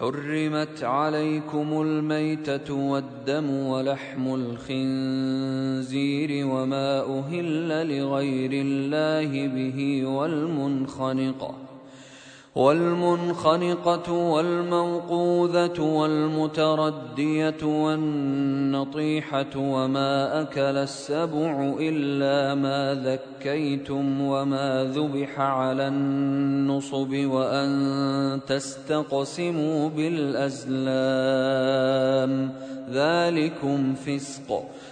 حرمت 0.00 0.84
عليكم 0.84 1.82
الميتة 1.82 2.74
والدم 2.74 3.50
ولحم 3.50 4.34
الخنزير 4.34 6.46
وما 6.46 7.18
أهل 7.18 7.98
لغير 7.98 8.50
الله 8.52 9.46
به 9.46 10.06
والمنخنقة 10.06 11.54
والمنخنقة 12.54 14.12
والموقوذة 14.12 15.80
والمتردية 15.80 17.64
والنطيحة 17.64 19.56
وما 19.56 20.40
أكل 20.40 20.60
السبع 20.60 21.74
إلا 21.80 22.54
ما 22.54 22.94
ذكيتم 23.04 24.20
وما 24.20 24.92
ذبح 24.94 25.40
على 25.40 25.88
النصب 25.88 27.14
وأن 27.14 28.40
تستقسموا 28.46 29.88
بالأزلام. 29.88 30.70
ذلكم 32.92 33.94
فسق. 33.94 34.62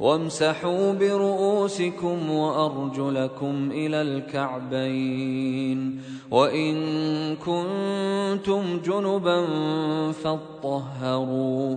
وامسحوا 0.00 0.92
برؤوسكم 0.92 2.30
وأرجلكم 2.30 3.70
إلى 3.72 4.02
الكعبين 4.02 6.00
وإن 6.30 6.76
كنتم 7.36 8.80
جنبا 8.84 9.46
فاطهروا 10.12 11.76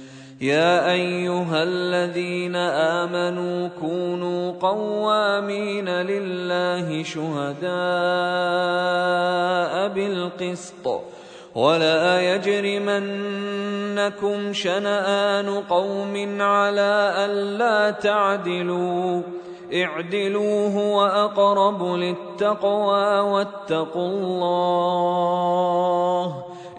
يا 0.41 0.91
أيها 0.91 1.63
الذين 1.63 2.55
آمنوا 2.55 3.69
كونوا 3.81 4.53
قوامين 4.61 5.89
لله 5.89 7.03
شهداء 7.03 7.71
بالقسط. 9.87 11.01
ولا 11.55 12.35
يجرمنكم 12.35 14.53
شنآن 14.53 15.49
قوم 15.69 16.41
على 16.41 17.13
ألا 17.17 17.91
تعدلوا. 17.91 19.21
اعدلوا 19.73 20.69
هو 20.69 21.05
أقرب 21.05 21.83
للتقوى 21.83 23.19
واتقوا 23.19 24.07
الله. 24.07 24.51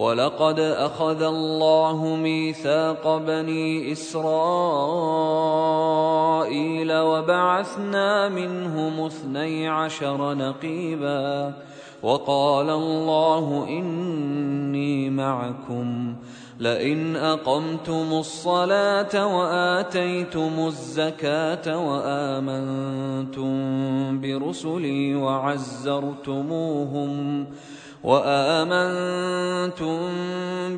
ولقد 0.00 0.60
اخذ 0.60 1.22
الله 1.22 2.16
ميثاق 2.16 3.16
بني 3.16 3.92
اسرائيل 3.92 4.22
وبعثنا 6.92 8.28
منهم 8.28 9.00
اثني 9.00 9.68
عشر 9.68 10.34
نقيبا 10.34 11.54
وقال 12.02 12.70
الله 12.70 13.66
اني 13.68 15.10
معكم 15.10 16.14
لئن 16.60 17.16
اقمتم 17.16 18.12
الصلاه 18.12 19.36
واتيتم 19.36 20.66
الزكاه 20.66 21.88
وامنتم 21.88 23.50
برسلي 24.20 25.14
وعزرتموهم 25.14 26.40
وآمنتم 28.04 29.98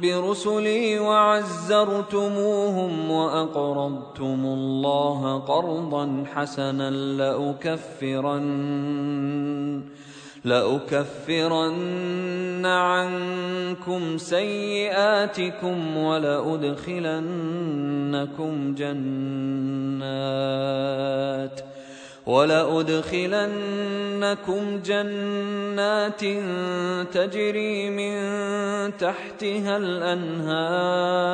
برسلي 0.01 0.99
وعزرتموهم 0.99 2.31
وأقرضتم 3.11 4.45
الله 4.45 5.39
قرضا 5.39 6.25
حسنا 6.35 6.91
لأكفرن 6.91 8.43
لأكفرن 10.45 11.87
عنكم 12.67 14.19
سيئاتكم 14.19 15.97
ولأدخلنكم 15.97 17.15
جنات 18.75 20.43
ۖ 21.61 21.72
ولأدخلنكم 22.27 23.53
جنات 24.85 26.21
تجري 27.15 27.91
من 27.91 28.17
تحتها 28.97 29.77
الأنهار 29.77 31.33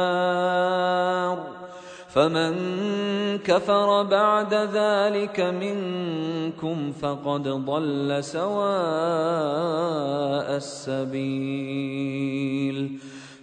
فمن 2.09 2.55
كفر 3.39 4.03
بعد 4.03 4.55
ذلك 4.55 5.41
منكم 5.41 6.93
فقد 6.93 7.43
ضل 7.49 8.25
سواء 8.25 8.59
السبيل 10.57 11.99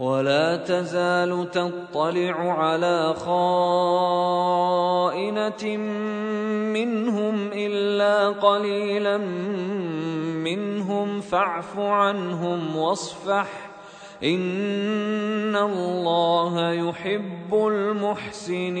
ولا 0.00 0.56
تزال 0.56 1.50
تطلع 1.50 2.36
على 2.52 3.14
خائنة 3.14 3.36
منهم 6.72 7.50
إلا 7.52 8.28
قليلا 8.28 9.18
منهم 10.40 11.20
فاعف 11.20 11.78
عنهم 11.78 12.76
واصفح. 12.76 13.70
إن 14.24 15.56
الله 15.56 16.72
يحب 16.72 17.54
المحسنين. 17.54 18.80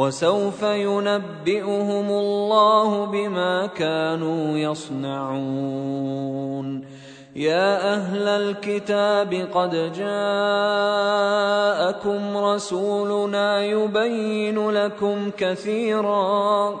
وسوف 0.00 0.62
ينبئهم 0.62 2.08
الله 2.10 3.04
بما 3.04 3.66
كانوا 3.66 4.58
يصنعون. 4.58 6.40
يا 7.36 7.94
أهل 7.94 8.28
الكتاب 8.28 9.48
قد 9.54 9.92
جاءكم 9.92 10.16
رسولنا 12.36 13.64
يبين 13.64 14.70
لكم 14.70 15.30
كثيرا. 15.38 16.80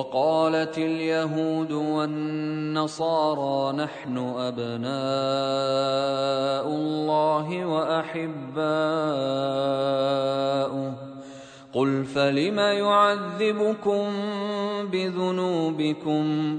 وقالت 0.00 0.78
اليهود 0.78 1.72
والنصارى 1.72 3.56
نحن 3.76 4.18
أبناء 4.18 4.90
الله 6.66 7.66
وأحباؤه. 7.66 8.20
قل 11.72 12.04
فلم 12.04 12.58
يعذبكم 12.58 14.06
بذنوبكم 14.92 16.58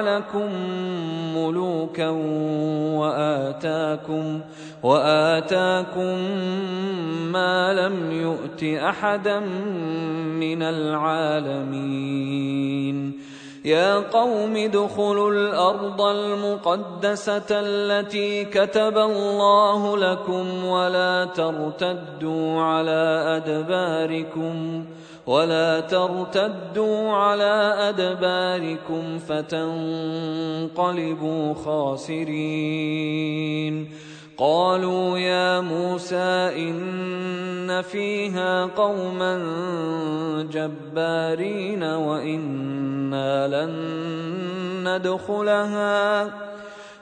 وجعلكم 0.00 0.48
ملوكا 1.36 2.08
وآتاكم 3.00 4.40
وآتاكم 4.82 6.18
ما 7.32 7.72
لم 7.72 8.12
يؤت 8.12 8.64
أحدا 8.64 9.40
من 10.40 10.62
العالمين. 10.62 12.00
يا 13.64 13.94
قوم 13.94 14.56
ادخلوا 14.56 15.30
الأرض 15.32 16.00
المقدسة 16.00 17.50
التي 17.50 18.44
كتب 18.44 18.98
الله 18.98 19.96
لكم 19.96 20.64
ولا 20.64 21.24
ترتدوا 21.24 22.60
على 22.60 23.24
أدباركم. 23.36 24.84
ولا 25.30 25.80
ترتدوا 25.80 27.12
على 27.12 27.74
أدباركم 27.78 29.18
فتنقلبوا 29.18 30.74
خاسرين. 31.54 32.50
قالوا 34.38 35.18
يا 35.18 35.60
موسى 35.60 36.50
إن 36.58 37.82
فيها 37.82 38.66
قوما 38.66 39.38
جبارين 40.52 41.82
وإنا 41.82 43.48
لن 43.48 43.72
ندخلها. 44.88 46.30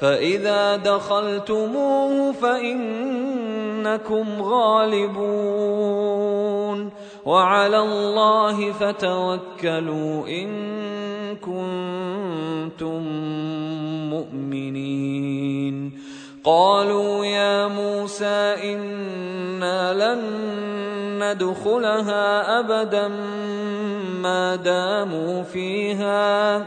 فاذا 0.00 0.76
دخلتموه 0.76 2.32
فانكم 2.32 4.26
غالبون 4.42 5.86
وعلى 7.24 7.78
الله 7.78 8.72
فتوكلوا 8.72 10.28
ان 10.28 10.76
كنتم 11.36 13.02
مؤمنين 14.10 15.92
قالوا 16.44 17.24
يا 17.24 17.66
موسى 17.66 18.54
أنا 18.64 19.92
لن 19.94 20.22
ندخلها 21.22 22.60
ابدا 22.60 23.08
ما 24.22 24.56
داموا 24.56 25.42
فيها 25.42 26.66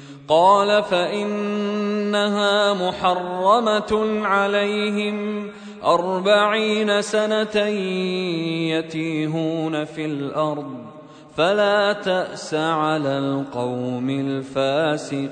قال 0.31 0.83
فإنها 0.83 2.73
محرمة 2.73 4.21
عليهم 4.27 5.47
أربعين 5.83 7.01
سنة 7.01 7.57
يتيهون 8.71 9.85
في 9.85 10.05
الأرض 10.05 10.75
فلا 11.37 11.93
تأس 11.93 12.53
على 12.53 13.17
القوم 13.17 14.09
الفاسقين 14.09 15.31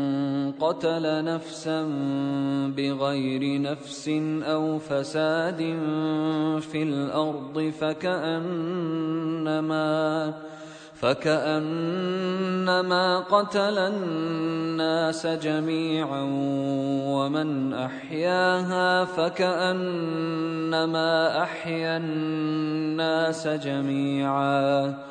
قتل 0.61 1.23
نفسا 1.23 1.83
بغير 2.77 3.61
نفس 3.61 4.09
أو 4.43 4.79
فساد 4.79 5.57
في 6.71 6.83
الأرض 6.83 7.73
فكأنما 7.79 8.91
فكأنما 11.01 11.99
قتل 13.19 13.77
الناس 13.77 15.27
جميعا 15.27 16.21
ومن 17.05 17.73
أحياها 17.73 19.05
فكأنما 19.05 20.23
أحيا 21.43 21.97
الناس 21.97 23.47
جميعا 23.47 25.10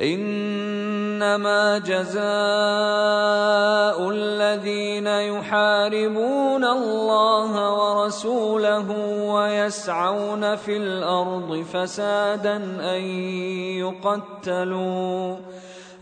إنما 0.00 1.78
جزاء 1.78 2.18
الذين 4.10 5.06
يحاربون 5.06 6.64
الله 6.64 7.72
ورسوله 7.72 8.90
ويسعون 9.30 10.56
في 10.56 10.76
الأرض 10.76 11.62
فسادا 11.62 12.56
أن 12.96 13.02
يقتلوا 13.78 15.36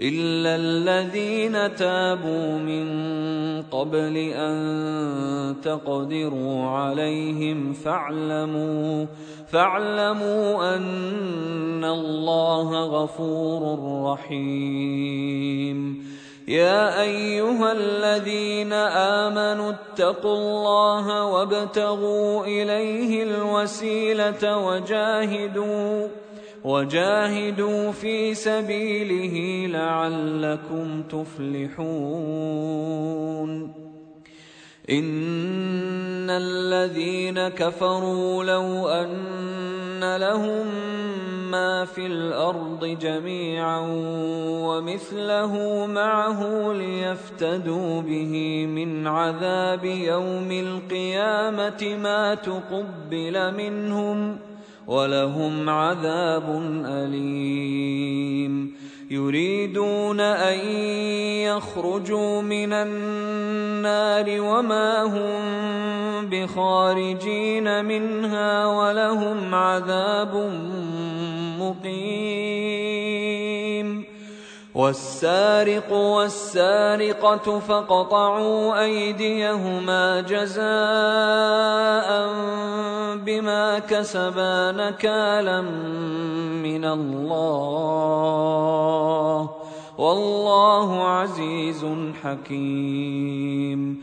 إلا 0.00 0.56
الذين 0.56 1.76
تابوا 1.76 2.58
من 2.58 2.86
قبل 3.62 4.16
أن 4.16 5.56
تقدروا 5.62 6.66
عليهم 6.66 7.72
فاعلموا 7.72 9.06
فاعلموا 9.52 10.76
أن 10.76 11.84
الله 11.84 12.84
غفور 12.84 13.78
رحيم. 14.12 16.02
يا 16.48 17.02
ايها 17.02 17.72
الذين 17.72 18.72
امنوا 18.72 19.70
اتقوا 19.70 20.36
الله 20.36 21.24
وابتغوا 21.24 22.44
اليه 22.44 23.22
الوسيله 23.22 24.56
وجاهدوا 24.58 26.08
وجاهدوا 26.64 27.92
في 27.92 28.34
سبيله 28.34 29.66
لعلكم 29.66 31.02
تفلحون. 31.02 32.72
إن 34.90 36.30
الذين 36.30 37.48
كفروا 37.48 38.44
لو 38.44 38.88
أن 38.88 40.16
لهم 40.16 40.66
ما 41.50 41.84
في 41.84 42.06
الأرض 42.06 42.84
جميعا 42.84 43.80
ومثله 44.66 45.86
معه 45.86 46.72
ليفتدوا 46.72 48.02
به 48.02 48.66
من 48.66 49.06
عذاب 49.06 49.84
يوم 49.84 50.50
القيامة 50.50 51.96
ما 52.02 52.34
تقبل 52.34 53.54
منهم 53.54 54.38
ولهم 54.86 55.68
عذاب 55.68 56.62
أليم. 56.86 58.72
يريدون 59.10 60.20
أن 60.20 60.58
يخرجوا 61.46 62.42
من 62.42 62.72
النار 62.72 64.40
وما 64.40 65.02
هم 65.02 65.42
بخارجين 66.30 67.84
منها 67.84 68.66
ولهم 68.66 69.54
عذاب 69.54 70.50
مقيم. 71.58 73.01
والسارق 74.74 75.92
والسارقة 75.92 77.58
فقطعوا 77.58 78.84
أيديهما 78.84 80.20
جزاء 80.20 80.62
بما 83.24 83.78
كسبا 83.78 84.72
نكالا 84.72 85.60
من 86.62 86.84
الله. 86.84 87.82
والله 89.98 91.04
عزيز 91.08 91.86
حكيم. 92.24 94.02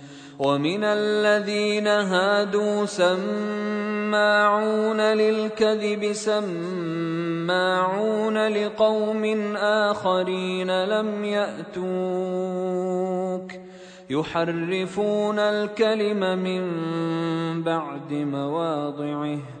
ومن 0.41 0.83
الذين 0.83 1.87
هادوا 1.87 2.85
سماعون 2.85 3.21
للكذب 5.01 6.11
سماعون 6.13 6.47
لقوم 8.47 9.55
آخرين 9.55 10.85
لم 10.85 11.25
يأتوك. 11.25 11.81
يحرفون 14.09 15.39
الكلم 15.39 16.39
من 16.39 16.63
بعد 17.63 18.11
مواضعه. 18.11 19.60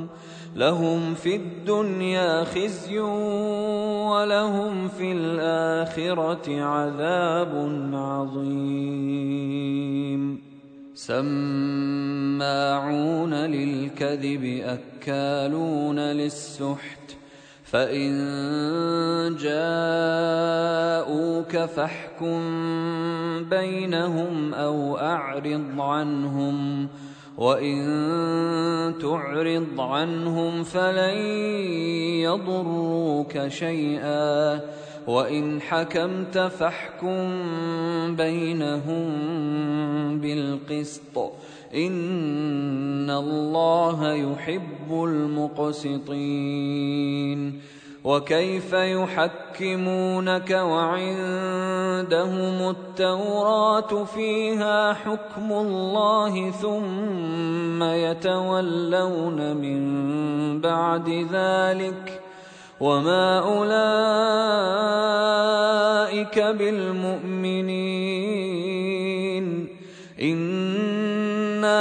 لهم 0.55 1.13
في 1.13 1.35
الدنيا 1.35 2.43
خزي 2.43 2.99
ولهم 4.09 4.87
في 4.87 5.11
الآخرة 5.11 6.61
عذاب 6.61 7.89
عظيم. 7.93 9.61
سماعون 10.95 12.13
للكذب 13.33 14.61
أكالون 14.63 15.99
للسحت. 15.99 17.15
فإن 17.63 18.15
جاءوك 19.39 21.57
فاحكم 21.57 22.39
بينهم 23.49 24.53
أو 24.53 24.97
أعرض 24.97 25.79
عنهم. 25.79 26.87
وان 27.41 28.93
تعرض 29.01 29.79
عنهم 29.81 30.63
فلن 30.63 31.17
يضروك 32.21 33.47
شيئا 33.47 34.59
وان 35.07 35.61
حكمت 35.61 36.37
فاحكم 36.37 37.29
بينهم 38.15 39.09
بالقسط 40.19 41.17
ان 41.75 43.09
الله 43.09 44.13
يحب 44.13 44.91
المقسطين 44.91 46.11
وكيف 48.03 48.73
يحكمونك 48.73 50.51
وعندهم 50.51 51.09
التوراة 52.69 54.03
فيها 54.03 54.93
حكم 54.93 55.51
الله 55.51 56.51
ثم 56.51 57.83
يتولون 57.83 59.55
من 59.55 59.81
بعد 60.61 61.09
ذلك 61.09 62.21
وما 62.79 63.39
أولئك 63.39 63.91
بالمؤمنين 66.39 67.81
إنا 70.21 71.71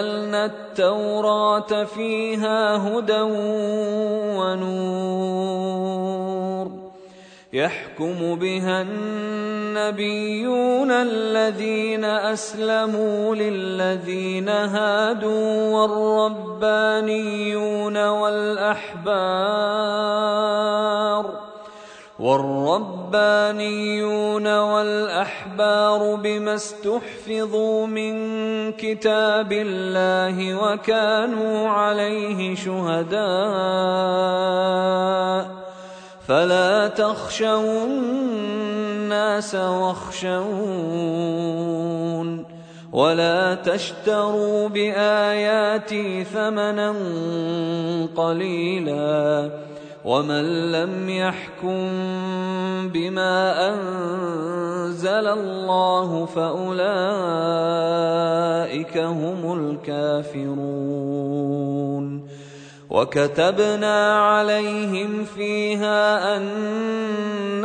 أنزلنا 0.00 0.44
التوراة 0.44 1.84
فيها 1.84 2.76
هدى 2.76 3.20
ونور 4.38 5.84
يحكم 7.52 8.34
بها 8.34 8.82
النبيون 8.82 10.90
الذين 10.90 12.04
أسلموا 12.04 13.34
للذين 13.34 14.48
هادوا 14.48 15.70
والربانيون 15.70 17.96
والأحبار 18.08 19.04
والربانيون 22.18 23.56
والأحبار 24.58 26.14
بما 26.14 26.54
استحفظوا 26.54 27.86
من 27.86 28.14
كتاب 28.72 29.52
الله 29.52 30.54
وكانوا 30.62 31.68
عليه 31.68 32.54
شهداء. 32.54 33.24
فلا 36.28 36.88
تخشوا 36.88 37.84
الناس 37.84 39.54
واخشون. 39.54 40.44
ولا 42.92 43.54
تشتروا 43.54 44.68
بآياتي 44.68 46.24
ثمنا 46.24 46.94
قليلا. 48.16 49.50
ومن 50.04 50.72
لم 50.72 51.08
يحكم 51.08 51.78
بما 52.88 53.68
انزل 53.68 55.26
الله 55.26 56.26
فاولئك 56.26 56.84
هم 58.98 59.70
الكافرون 59.88 60.74
وكتبنا 62.90 64.18
عليهم 64.18 65.24
فيها 65.24 66.36
ان 66.36 67.64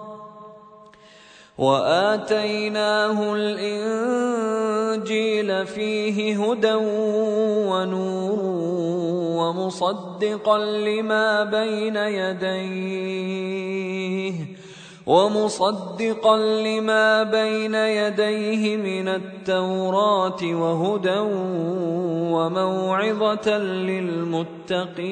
وآتيناه 1.61 3.33
الإنجيل 3.33 5.09
فيه 5.65 6.43
هدى 6.43 6.73
ونور 7.69 8.39
ومصدقا 9.37 10.57
لما 10.57 11.43
بين 11.43 11.95
يديه 11.95 13.51
ومصدقا 15.05 16.37
لما 16.37 17.23
بين 17.23 17.75
يديه 17.75 18.77
من 18.77 19.07
التوراة 19.07 20.43
وهدى 20.43 21.19
وموعظة 22.33 23.57
للمتقين 23.57 25.11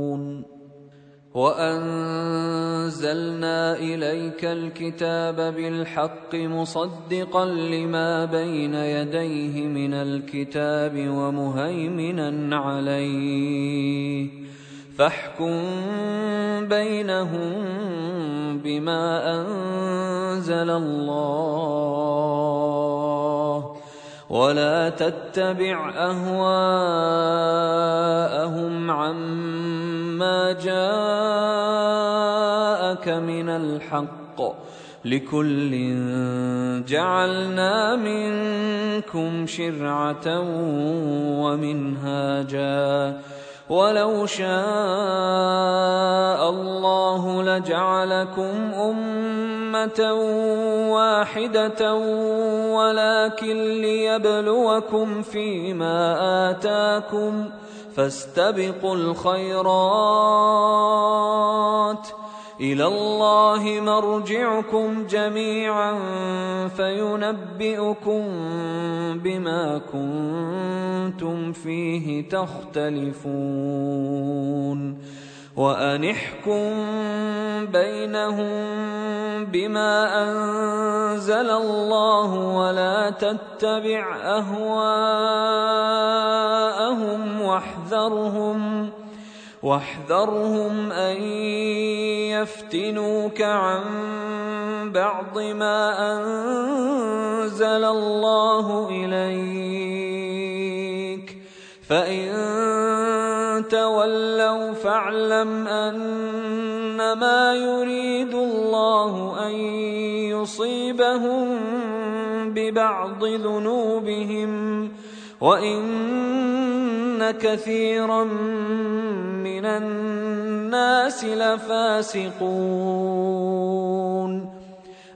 وانزلنا 1.33 2.93
اليك 3.75 4.45
الكتاب 4.45 5.35
بالحق 5.35 6.35
مصدقا 6.35 7.45
لما 7.45 8.25
بين 8.25 8.73
يديه 8.75 9.67
من 9.67 9.93
الكتاب 9.93 11.07
ومهيمنا 11.07 12.57
عليه 12.57 14.27
فاحكم 14.97 15.61
بينهم 16.67 17.53
بما 18.57 19.33
انزل 19.35 20.69
الله 20.69 22.01
ولا 24.29 24.89
تتبع 24.89 25.89
اهواءهم 25.95 26.51
عما 28.91 29.90
جاءك 30.51 30.71
من 33.07 33.49
الحق 33.49 34.41
لكل 35.05 35.71
جعلنا 36.87 37.95
منكم 37.95 39.47
شرعة 39.47 40.39
ومنهاجا. 41.41 43.17
ولو 43.69 44.25
شاء 44.25 44.49
الله 46.49 47.43
لجعلكم 47.43 48.71
أمة 48.73 50.13
واحدة 50.91 51.93
ولكن 52.75 53.57
ليبلوكم 53.81 55.21
فيما 55.21 55.99
آتاكم. 56.49 57.49
فاستبقوا 57.95 58.95
الخيرات. 58.95 59.61
إلى 62.61 62.85
الله 62.85 63.81
مرجعكم 63.81 65.07
جميعا 65.07 65.93
فينبئكم 66.67 68.23
بما 69.23 69.81
كنتم 69.93 71.51
فيه 71.51 72.29
تختلفون. 72.29 73.31
وأن 75.61 76.01
احكم 76.05 76.73
بينهم 77.65 78.51
بما 79.45 80.23
أنزل 80.23 81.49
الله 81.49 82.33
ولا 82.33 83.09
تتبع 83.09 84.15
أهواءهم 84.23 84.81
واحذرهم 87.41 88.89
واحذرهم 89.63 90.91
أن 90.91 91.21
يفتنوك 92.33 93.41
عن 93.41 93.81
بعض 94.91 95.39
ما 95.39 96.11
أنزل 96.11 97.83
الله 97.85 98.89
إليك. 98.89 100.31
فإن 101.89 103.30
تولوا 103.71 104.73
فاعلم 104.73 105.67
أنما 105.67 107.55
يريد 107.55 108.33
الله 108.33 109.47
أن 109.47 109.51
يصيبهم 110.35 111.59
ببعض 112.53 113.23
ذنوبهم 113.23 114.91
وإن 115.41 117.31
كثيرا 117.31 118.23
من 119.43 119.65
الناس 119.65 121.25
لفاسقون 121.25 122.41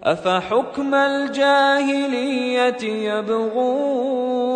أفحكم 0.03 0.93
الجاهلية 0.95 2.83
يبغون 2.83 4.55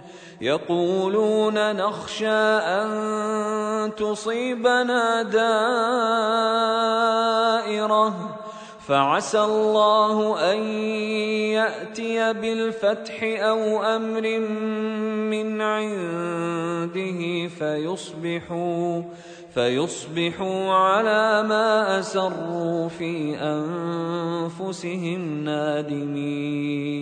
يقولون 0.41 1.75
نخشى 1.75 2.27
أن 2.27 3.95
تصيبنا 3.95 5.23
دائرة 5.23 5.51
فعسى 8.87 9.41
الله 9.41 10.51
أن 10.53 10.57
يأتي 11.53 12.33
بالفتح 12.33 13.23
أو 13.23 13.83
أمر 13.83 14.39
من 15.29 15.61
عنده 15.61 17.47
فيصبحوا 17.47 19.01
فيصبحوا 19.53 20.73
على 20.73 21.43
ما 21.47 21.99
أسروا 21.99 22.89
في 22.89 23.37
أنفسهم 23.39 25.43
نادمين 25.43 27.01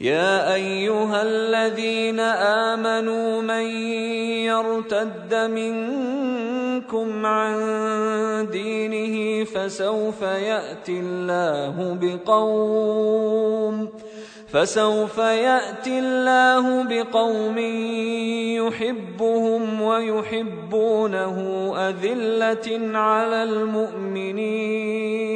يا 0.00 0.54
أيها 0.54 1.22
الذين 1.22 2.20
آمنوا 2.20 3.42
من 3.42 3.64
يرتد 4.44 5.34
منكم 5.34 7.26
عن 7.26 7.56
دينه 8.52 9.44
فسوف 9.44 10.22
يأتي 10.22 11.00
الله 11.00 11.98
بقوم 12.00 13.88
فسوف 14.48 15.18
يأتي 15.18 15.98
الله 15.98 16.82
بقوم 16.82 17.58
يحبهم 18.66 19.82
ويحبونه 19.82 21.36
أذلة 21.76 22.98
على 22.98 23.42
المؤمنين 23.42 25.35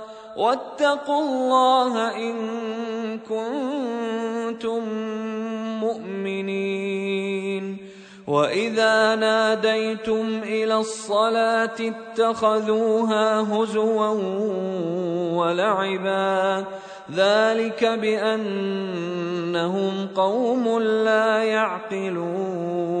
واتقوا 0.41 1.21
الله 1.21 2.17
إن 2.17 2.35
كنتم 3.29 4.81
مؤمنين. 5.79 7.77
وإذا 8.27 9.15
ناديتم 9.15 10.41
إلى 10.43 10.77
الصلاة 10.77 11.75
اتخذوها 11.79 13.41
هزوا 13.41 14.07
ولعبا. 15.35 16.65
ذلك 17.15 17.85
بأنهم 17.85 19.93
قوم 20.15 20.79
لا 20.79 21.43
يعقلون. 21.43 23.00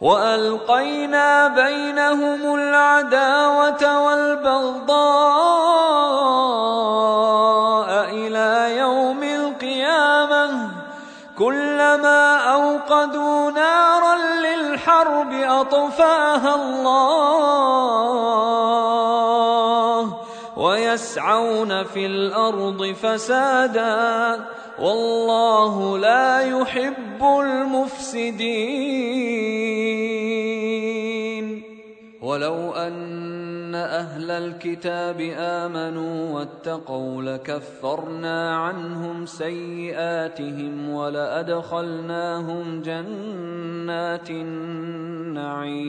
وألقينا 0.00 1.48
بينهم 1.48 2.54
العداوة 2.54 4.04
والبغضاء 4.04 5.08
إلى 8.10 8.76
يوم 8.78 9.22
القيامة. 9.22 10.70
كلما 11.38 12.36
أوقدوا 12.36 13.50
نارا 13.50 14.16
للحرب 14.16 15.32
أطفأها 15.32 16.54
الله 16.54 18.18
ويسعون 20.56 21.84
في 21.84 22.06
الأرض 22.06 22.94
فسادا. 23.02 24.40
والله 24.80 25.98
لا 25.98 26.40
يحب 26.40 27.22
المفسدين. 27.22 28.88
ولو 32.22 32.72
أن 32.72 33.74
أهل 33.74 34.30
الكتاب 34.30 35.20
آمنوا 35.38 36.38
واتقوا 36.38 37.22
لكفرنا 37.22 38.56
عنهم 38.56 39.26
سيئاتهم 39.26 40.90
ولأدخلناهم 40.90 42.82
جنات 42.82 44.30
النعيم. 44.30 45.88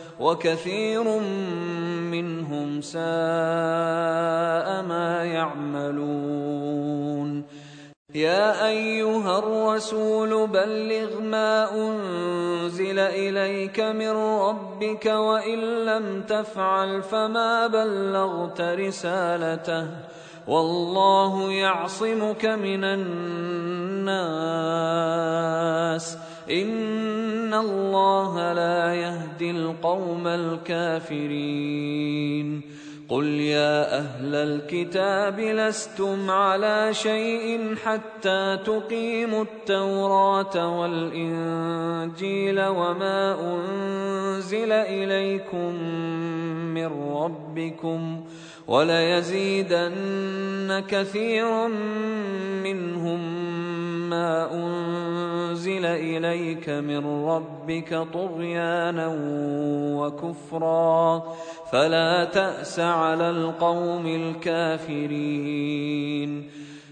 وكثير 0.21 1.03
منهم 2.13 2.81
ساء 2.81 3.01
ما 4.85 5.25
يعملون. 5.25 7.01
يا 8.15 8.67
أيها 8.67 9.39
الرسول 9.39 10.47
بلغ 10.47 11.21
ما 11.21 11.71
أنزل 11.73 12.99
إليك 12.99 13.79
من 13.79 14.09
ربك 14.09 15.05
وإن 15.05 15.59
لم 15.85 16.21
تفعل 16.21 17.03
فما 17.03 17.67
بلغت 17.67 18.61
رسالته. 18.61 19.87
والله 20.47 21.51
يعصمك 21.51 22.45
من 22.45 22.83
الناس. 22.83 24.11
ان 27.51 27.59
الله 27.59 28.53
لا 28.53 28.95
يهدي 28.95 29.51
القوم 29.51 30.27
الكافرين. 30.27 31.41
قل 33.09 33.25
يا 33.25 33.97
أهل 33.97 34.35
الكتاب 34.35 35.39
لستم 35.39 36.31
على 36.31 36.93
شيء 36.93 37.75
حتى 37.75 38.57
تقيموا 38.65 39.43
التوراه 39.43 40.79
والانجيل 40.79 42.65
وما 42.65 43.35
انزل 43.41 44.71
اليكم 44.71 45.73
من 46.73 47.13
ربكم 47.13 48.23
وليزيدن 48.71 49.99
كثيرا 50.87 51.67
منهم 52.63 53.19
ما 54.09 54.53
أنزل 54.53 55.85
إليك 55.85 56.69
من 56.69 57.25
ربك 57.25 58.07
طغيانا 58.13 59.17
وكفرا. 59.97 61.23
فلا 61.71 62.25
تأس 62.25 62.79
على 62.79 63.29
القوم 63.29 64.07
الكافرين. 64.07 65.01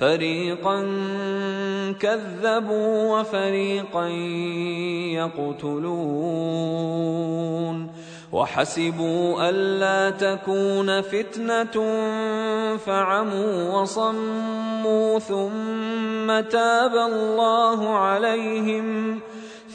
فريقا 0.00 0.80
كذبوا 2.00 3.20
وفريقا 3.20 4.06
يقتلون 5.68 6.98
وحسبوا 8.32 9.48
ألا 9.48 10.10
تكون 10.10 11.00
فتنة 11.00 11.76
فعموا 12.76 13.80
وصموا 13.80 15.18
ثم 15.18 16.40
تاب 16.40 16.94
الله 16.94 17.96
عليهم 17.96 19.20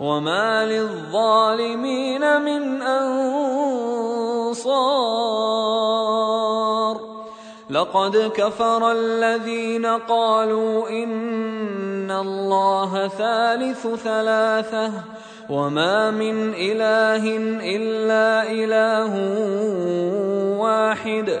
وما 0.00 0.64
للظالمين 0.64 2.42
من 2.42 2.82
انصار 2.82 3.38
لقد 7.70 8.32
كفر 8.34 8.92
الذين 8.92 9.86
قالوا 9.86 10.88
ان 10.88 12.10
الله 12.10 13.08
ثالث 13.08 13.86
ثلاثة 13.86 14.92
وما 15.50 16.10
من 16.10 16.54
اله 16.54 17.36
الا 17.76 18.50
اله 18.50 19.12
واحد 20.58 21.40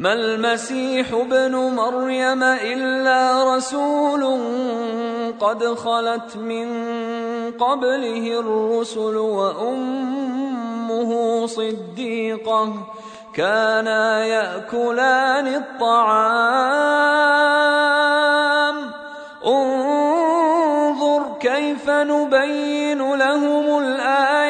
ما 0.00 0.12
المسيح 0.12 1.12
ابن 1.12 1.54
مريم 1.56 2.42
إلا 2.42 3.44
رسول 3.56 4.40
قد 5.40 5.64
خلت 5.64 6.36
من 6.36 6.68
قبله 7.52 8.40
الرسل 8.40 9.16
وأمه 9.16 11.10
صديقة 11.46 12.72
كانا 13.34 14.24
يأكلان 14.24 15.46
الطعام. 15.46 16.70
انظر 19.46 21.22
كيف 21.40 21.90
نبين 21.90 23.14
لهم 23.14 23.78
الايات 23.78 24.49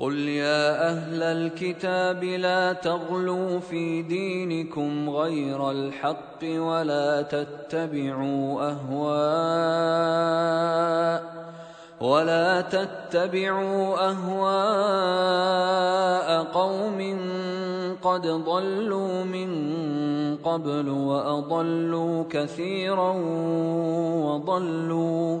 قل 0.00 0.18
يا 0.18 0.88
أهل 0.88 1.22
الكتاب 1.22 2.24
لا 2.24 2.72
تغلوا 2.72 3.60
في 3.60 4.02
دينكم 4.02 5.10
غير 5.10 5.70
الحق 5.70 6.42
ولا 6.42 7.22
تتبعوا 7.22 8.70
اهواء 8.70 10.00
ولا 12.00 12.60
تتبعوا 12.60 14.08
اهواء 14.10 15.40
قوم 16.44 17.18
قد 18.02 18.26
ضلوا 18.26 19.24
من 19.24 19.50
قبل 20.36 20.88
واضلوا 20.88 22.24
كثيرا 22.30 23.12
وضلوا 24.24 25.40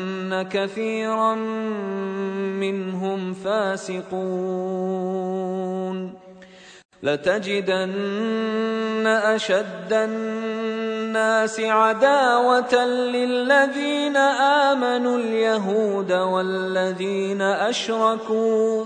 كثيرا 0.35 1.35
منهم 2.59 3.33
فاسقون. 3.33 4.11
لتجدن 7.03 9.07
أشد 9.07 9.91
الناس 9.91 11.59
عداوة 11.59 12.85
للذين 12.85 14.17
آمنوا 14.17 15.17
اليهود 15.17 16.11
والذين 16.11 17.41
أشركوا. 17.41 18.85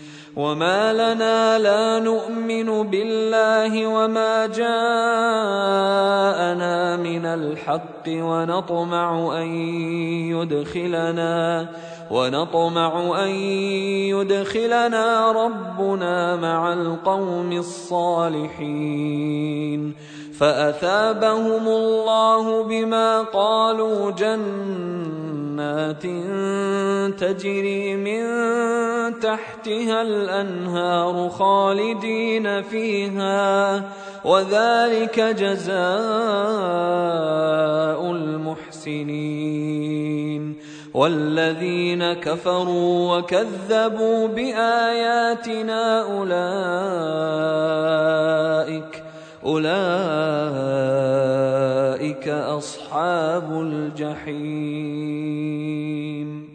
وما 0.35 0.93
لنا 0.93 1.59
لا 1.59 1.99
نؤمن 1.99 2.89
بالله 2.89 3.87
وما 3.87 4.47
جاءنا 4.47 4.77
من 6.97 7.25
الحق 7.25 8.07
ونطمع 8.07 9.37
ان 9.41 9.47
يدخلنا 10.31 11.67
ونطمع 12.11 13.23
ان 13.23 13.29
يدخلنا 14.15 15.31
ربنا 15.31 16.35
مع 16.35 16.73
القوم 16.73 17.51
الصالحين 17.51 19.01
فاثابهم 20.39 21.67
الله 21.67 22.63
بما 22.63 23.21
قالوا 23.21 24.11
جنات 24.11 24.41
تجري 27.19 27.95
من 27.95 28.23
تحتها 29.21 30.01
الأنهار 30.01 31.29
خالدين 31.29 32.61
فيها 32.61 33.83
وذلك 34.25 35.19
جزاء 35.19 35.81
المحسنين. 38.11 39.61
والذين 40.93 42.13
كفروا 42.13 43.17
وكذبوا 43.17 44.27
بآياتنا 44.27 46.01
أولئك 46.01 46.31
أولئك 49.45 49.87
أصحاب 52.27 53.61
الجحيم. 53.61 55.11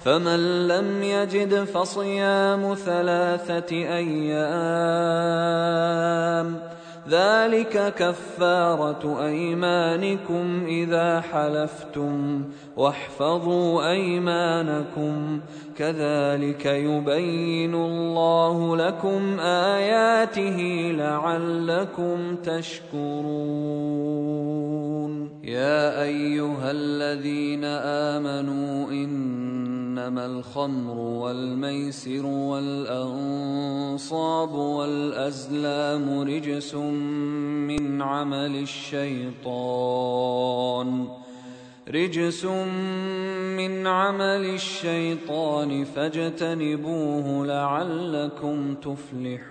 فمن 0.00 0.68
لم 0.68 1.02
يجد 1.02 1.64
فصيام 1.64 2.74
ثلاثة 2.74 3.72
أيام 3.72 5.00
ذلك 7.08 7.94
كفارة 7.94 9.26
أيمانكم 9.26 10.64
إذا 10.66 11.20
حلفتم 11.20 12.44
واحفظوا 12.76 13.90
أيمانكم. 13.90 15.40
كذلك 15.76 16.66
يبين 16.66 17.74
الله 17.74 18.76
لكم 18.76 19.40
آياته 19.40 20.58
لعلكم 20.96 22.36
تشكرون. 22.36 24.00
يا 25.44 26.02
أيها 26.02 26.70
الذين 26.70 27.64
آمنوا 28.14 28.90
إنما 30.00 30.26
الخمر 30.26 30.98
والميسر 30.98 32.26
والأنصاب 32.26 33.34
والأزلام 34.54 36.20
رجس 36.20 36.74
من 36.74 38.02
عمل 38.02 38.56
الشيطان 38.56 39.48
رجس 41.88 42.44
من 42.44 43.86
عمل 43.86 44.44
الشيطان 44.54 45.84
فاجتنبوه 45.84 47.46
لعلكم 47.46 48.74
تفلحون 48.74 49.50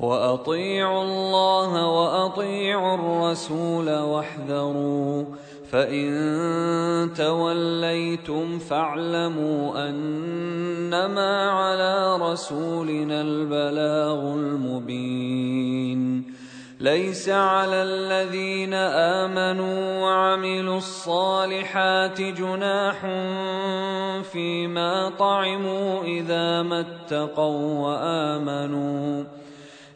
وأطيعوا 0.00 1.02
الله 1.02 1.86
وأطيعوا 1.86 2.94
الرسول 2.94 3.98
واحذروا 3.98 5.24
فإن 5.70 6.10
توليتم 7.16 8.58
فاعلموا 8.58 9.88
أنما 9.88 11.50
على 11.50 12.16
رسولنا 12.16 13.20
البلاغ 13.20 14.34
المبين. 14.34 16.00
ليس 16.80 17.28
على 17.28 17.82
الذين 17.82 18.74
آمنوا 18.74 20.00
وعملوا 20.02 20.76
الصالحات 20.76 22.20
جناح 22.20 23.00
فيما 24.32 25.12
طعموا 25.18 26.02
إذا 26.02 26.62
ما 26.62 26.80
اتقوا 26.80 27.78
وآمنوا. 27.78 29.39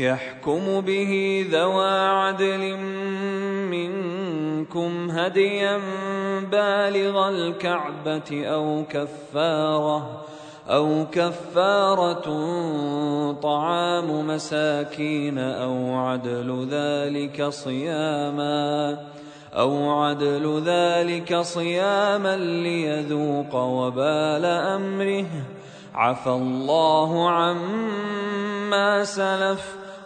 يحكم 0.00 0.80
به 0.80 1.46
ذوى 1.50 1.98
عدل 2.08 2.76
منكم 3.70 5.10
هديا 5.10 5.80
بالغ 6.52 7.28
الكعبة 7.28 8.46
أو 8.46 8.84
كفارة 8.90 10.24
أو 10.68 11.06
كفارة 11.12 12.26
طعام 13.32 14.26
مساكين 14.26 15.38
أو 15.38 15.94
عدل 15.94 16.68
ذلك 16.70 17.48
صياما 17.48 18.98
أو 19.56 20.00
عدل 20.00 20.62
ذلك 20.66 21.40
صياما 21.40 22.36
ليذوق 22.36 23.54
وبال 23.54 24.44
أمره. 24.44 25.26
عفى 25.94 26.30
الله 26.30 27.30
عما 27.30 29.04
سلف. 29.04 29.79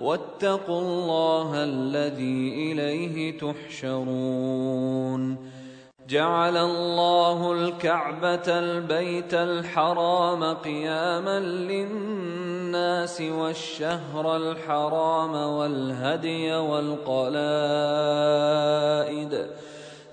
واتقوا 0.00 0.80
الله 0.80 1.64
الذي 1.64 2.72
إليه 2.72 3.38
تحشرون. 3.38 4.96
جعل 6.08 6.56
الله 6.56 7.52
الكعبة 7.52 8.48
البيت 8.48 9.34
الحرام 9.34 10.44
قياما 10.44 11.40
للناس 11.40 13.20
والشهر 13.20 14.36
الحرام 14.36 15.34
والهدي 15.34 16.54
والقلائد 16.54 17.36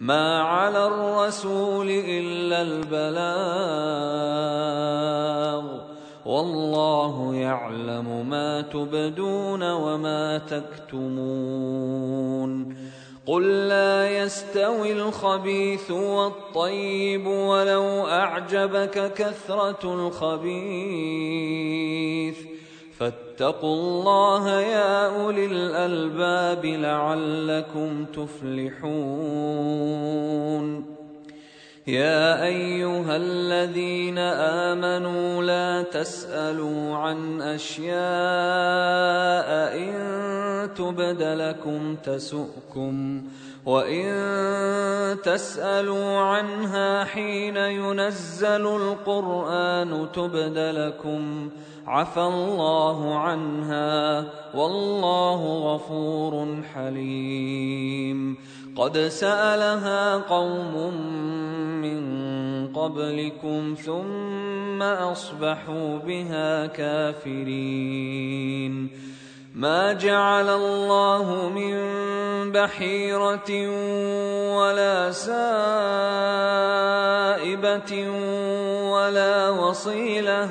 ما 0.00 0.42
على 0.42 0.86
الرسول 0.86 1.90
الا 1.90 2.62
البلاغ 2.62 3.20
والله 6.24 7.34
يعلم 7.34 8.28
ما 8.28 8.60
تبدون 8.60 9.72
وما 9.72 10.38
تكتمون 10.38 11.90
قل 13.26 13.68
لا 13.68 14.10
يستوي 14.18 14.92
الخبيث 14.92 15.90
والطيب 15.90 17.26
ولو 17.26 18.06
اعجبك 18.06 19.12
كثره 19.12 19.78
الخبيث 19.84 21.00
فاتقوا 23.00 23.74
الله 23.74 24.60
يا 24.60 25.06
أولي 25.06 25.46
الألباب 25.46 26.66
لعلكم 26.66 28.04
تفلحون. 28.04 29.00
يا 31.86 32.44
أيها 32.44 33.16
الذين 33.16 34.18
آمنوا 34.68 35.42
لا 35.42 35.82
تسألوا 35.82 36.96
عن 36.96 37.42
أشياء 37.42 37.90
إن 39.78 40.74
تبد 40.74 41.22
لكم 41.22 41.96
تسؤكم 41.96 43.22
وإن 43.66 44.06
تسألوا 45.22 46.18
عنها 46.18 47.04
حين 47.04 47.56
ينزل 47.56 48.66
القرآن 48.66 50.08
تبد 50.12 50.58
لكم 50.58 51.50
عفى 51.90 52.20
الله 52.20 53.18
عنها 53.18 54.24
والله 54.54 55.74
غفور 55.74 56.62
حليم. 56.74 58.36
قد 58.76 58.98
سألها 58.98 60.16
قوم 60.16 60.94
من 61.82 62.02
قبلكم 62.72 63.74
ثم 63.84 64.82
أصبحوا 64.82 65.98
بها 65.98 66.66
كافرين. 66.66 67.70
ما 69.54 69.92
جعل 69.92 70.48
الله 70.48 71.48
من 71.48 71.74
بحيرة 72.52 73.50
ولا 74.56 75.10
سائبة 75.10 75.40
ولا 78.90 79.48
وصيلة 79.50 80.50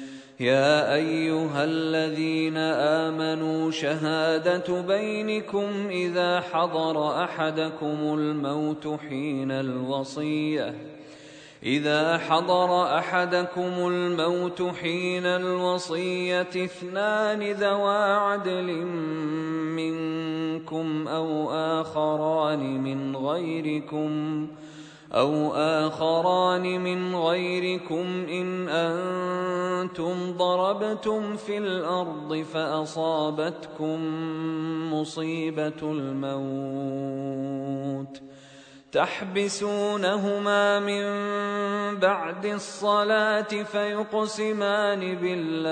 يا 0.41 0.95
أيها 0.95 1.63
الذين 1.63 2.57
آمنوا 2.57 3.71
شهادة 3.71 4.81
بينكم 4.81 5.87
إذا 5.89 6.41
حضر 6.41 7.23
أحدكم 7.23 7.97
الموت 8.01 8.99
حين 9.09 9.51
الوصية. 9.51 10.73
إذا 11.63 12.17
حضر 12.17 12.97
أحدكم 12.97 13.87
الموت 13.87 14.61
حين 14.61 15.25
الوصية 15.25 16.41
اثنان 16.41 17.51
ذوا 17.51 18.15
عدل 18.15 18.85
منكم 19.77 21.07
أو 21.07 21.51
آخران 21.51 22.83
من 22.83 23.15
غيركم. 23.15 24.47
أو 25.13 25.53
آخران 25.55 26.81
من 26.81 27.15
غيركم 27.15 28.25
إن 28.29 28.69
أنتم 28.69 30.37
ضربتم 30.37 31.35
في 31.35 31.57
الأرض 31.57 32.45
فأصابتكم 32.53 33.99
مصيبة 34.93 35.81
الموت. 35.81 37.11
تحبسونهما 38.91 40.79
من 40.79 41.03
بعد 41.99 42.45
الصلاة 42.45 43.63
فيقسمان 43.63 45.15
بالله. 45.15 45.71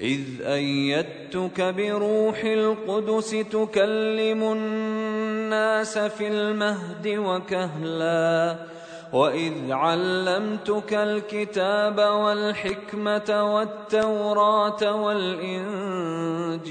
إذ 0.00 0.42
أيدتك 0.42 1.60
بروح 1.60 2.44
القدس 2.44 3.30
تكلم 3.30 4.42
الناس 4.52 5.98
في 5.98 6.28
المهد 6.28 7.08
وكهلا 7.08 8.56
وإذ 9.12 9.72
علمتك 9.72 10.94
الكتاب 10.94 11.98
والحكمة 11.98 13.54
والتوراة 13.54 14.94
والإنجيل. 14.94 16.70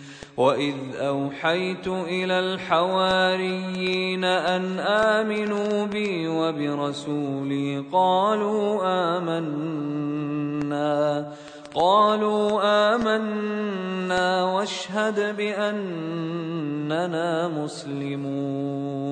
واذ 0.41 0.95
اوحيت 0.95 1.87
إلى 1.87 2.39
الحواريين 2.39 4.23
ان 4.23 4.79
امنوا 4.79 5.85
بي 5.85 6.27
وبرسولي 6.27 7.83
قالوا 7.91 8.81
امنا 9.17 10.21
قالوا 11.75 12.61
امنا 12.95 14.43
واشهد 14.43 15.37
باننا 15.37 16.87
مسلمون. 17.47 19.11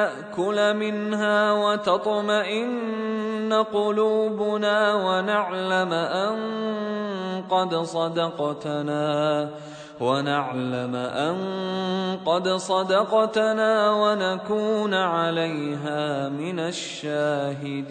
نأكل 0.00 0.76
منها 0.76 1.52
وتطمئن 1.52 3.52
قلوبنا 3.52 4.94
ونعلم 4.94 5.92
أن 5.92 6.36
قد 7.50 7.74
صدقتنا 7.74 9.48
ونعلم 10.00 10.96
أن 10.96 11.36
قد 12.26 12.48
صدقتنا 12.48 13.92
ونكون 13.92 14.94
عليها 14.94 16.28
من 16.28 16.60
الشاهدين. 16.60 17.90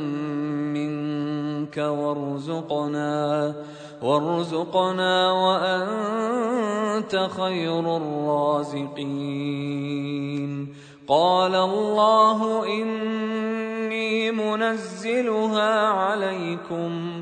منك 1.71 1.77
وارزقنا 1.77 3.55
وارزقنا 4.01 5.31
وأنت 5.31 7.29
خير 7.37 7.97
الرازقين. 7.97 9.21
قال 11.07 11.55
الله 11.55 12.65
إني 12.67 14.31
منزلها 14.31 15.87
عليكم 15.87 17.21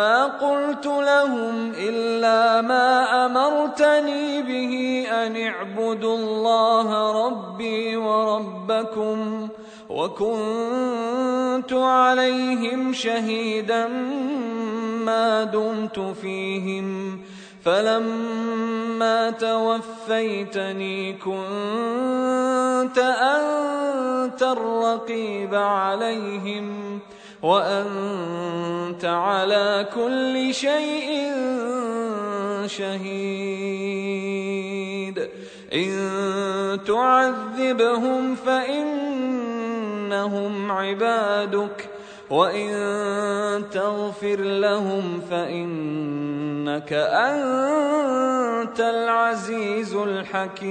ما 0.00 0.24
قلت 0.26 0.86
لهم 0.86 1.72
إلا 1.78 2.60
ما 2.60 3.26
أمرتني 3.26 4.42
به 4.42 5.04
أن 5.10 5.36
اعبدوا 5.36 6.16
الله 6.16 6.88
ربي 7.26 7.96
وربكم 7.96 9.48
وكنت 9.90 11.72
عليهم 11.72 12.92
شهيدا 12.92 13.88
ما 15.06 15.44
دمت 15.44 15.98
فيهم 16.00 17.20
فلما 17.64 19.30
توفيتني 19.30 21.12
كنت 21.12 22.98
أنت 22.98 24.42
الرقيب 24.42 25.54
عليهم 25.54 26.98
ۖ 27.16 27.19
وأنت 27.42 29.04
على 29.04 29.88
كل 29.94 30.54
شيء 30.54 31.32
شهيد. 32.66 34.10
إن 35.74 36.80
تعذبهم 36.86 38.34
فإنهم 38.34 39.52
عبادك 40.72 41.88
وإن 42.30 42.70
تغفر 43.70 44.40
لهم 44.40 45.20
فإنك 45.30 46.92
أنت 46.92 48.80
العزيز 48.80 49.94
الحكيم. 49.94 50.70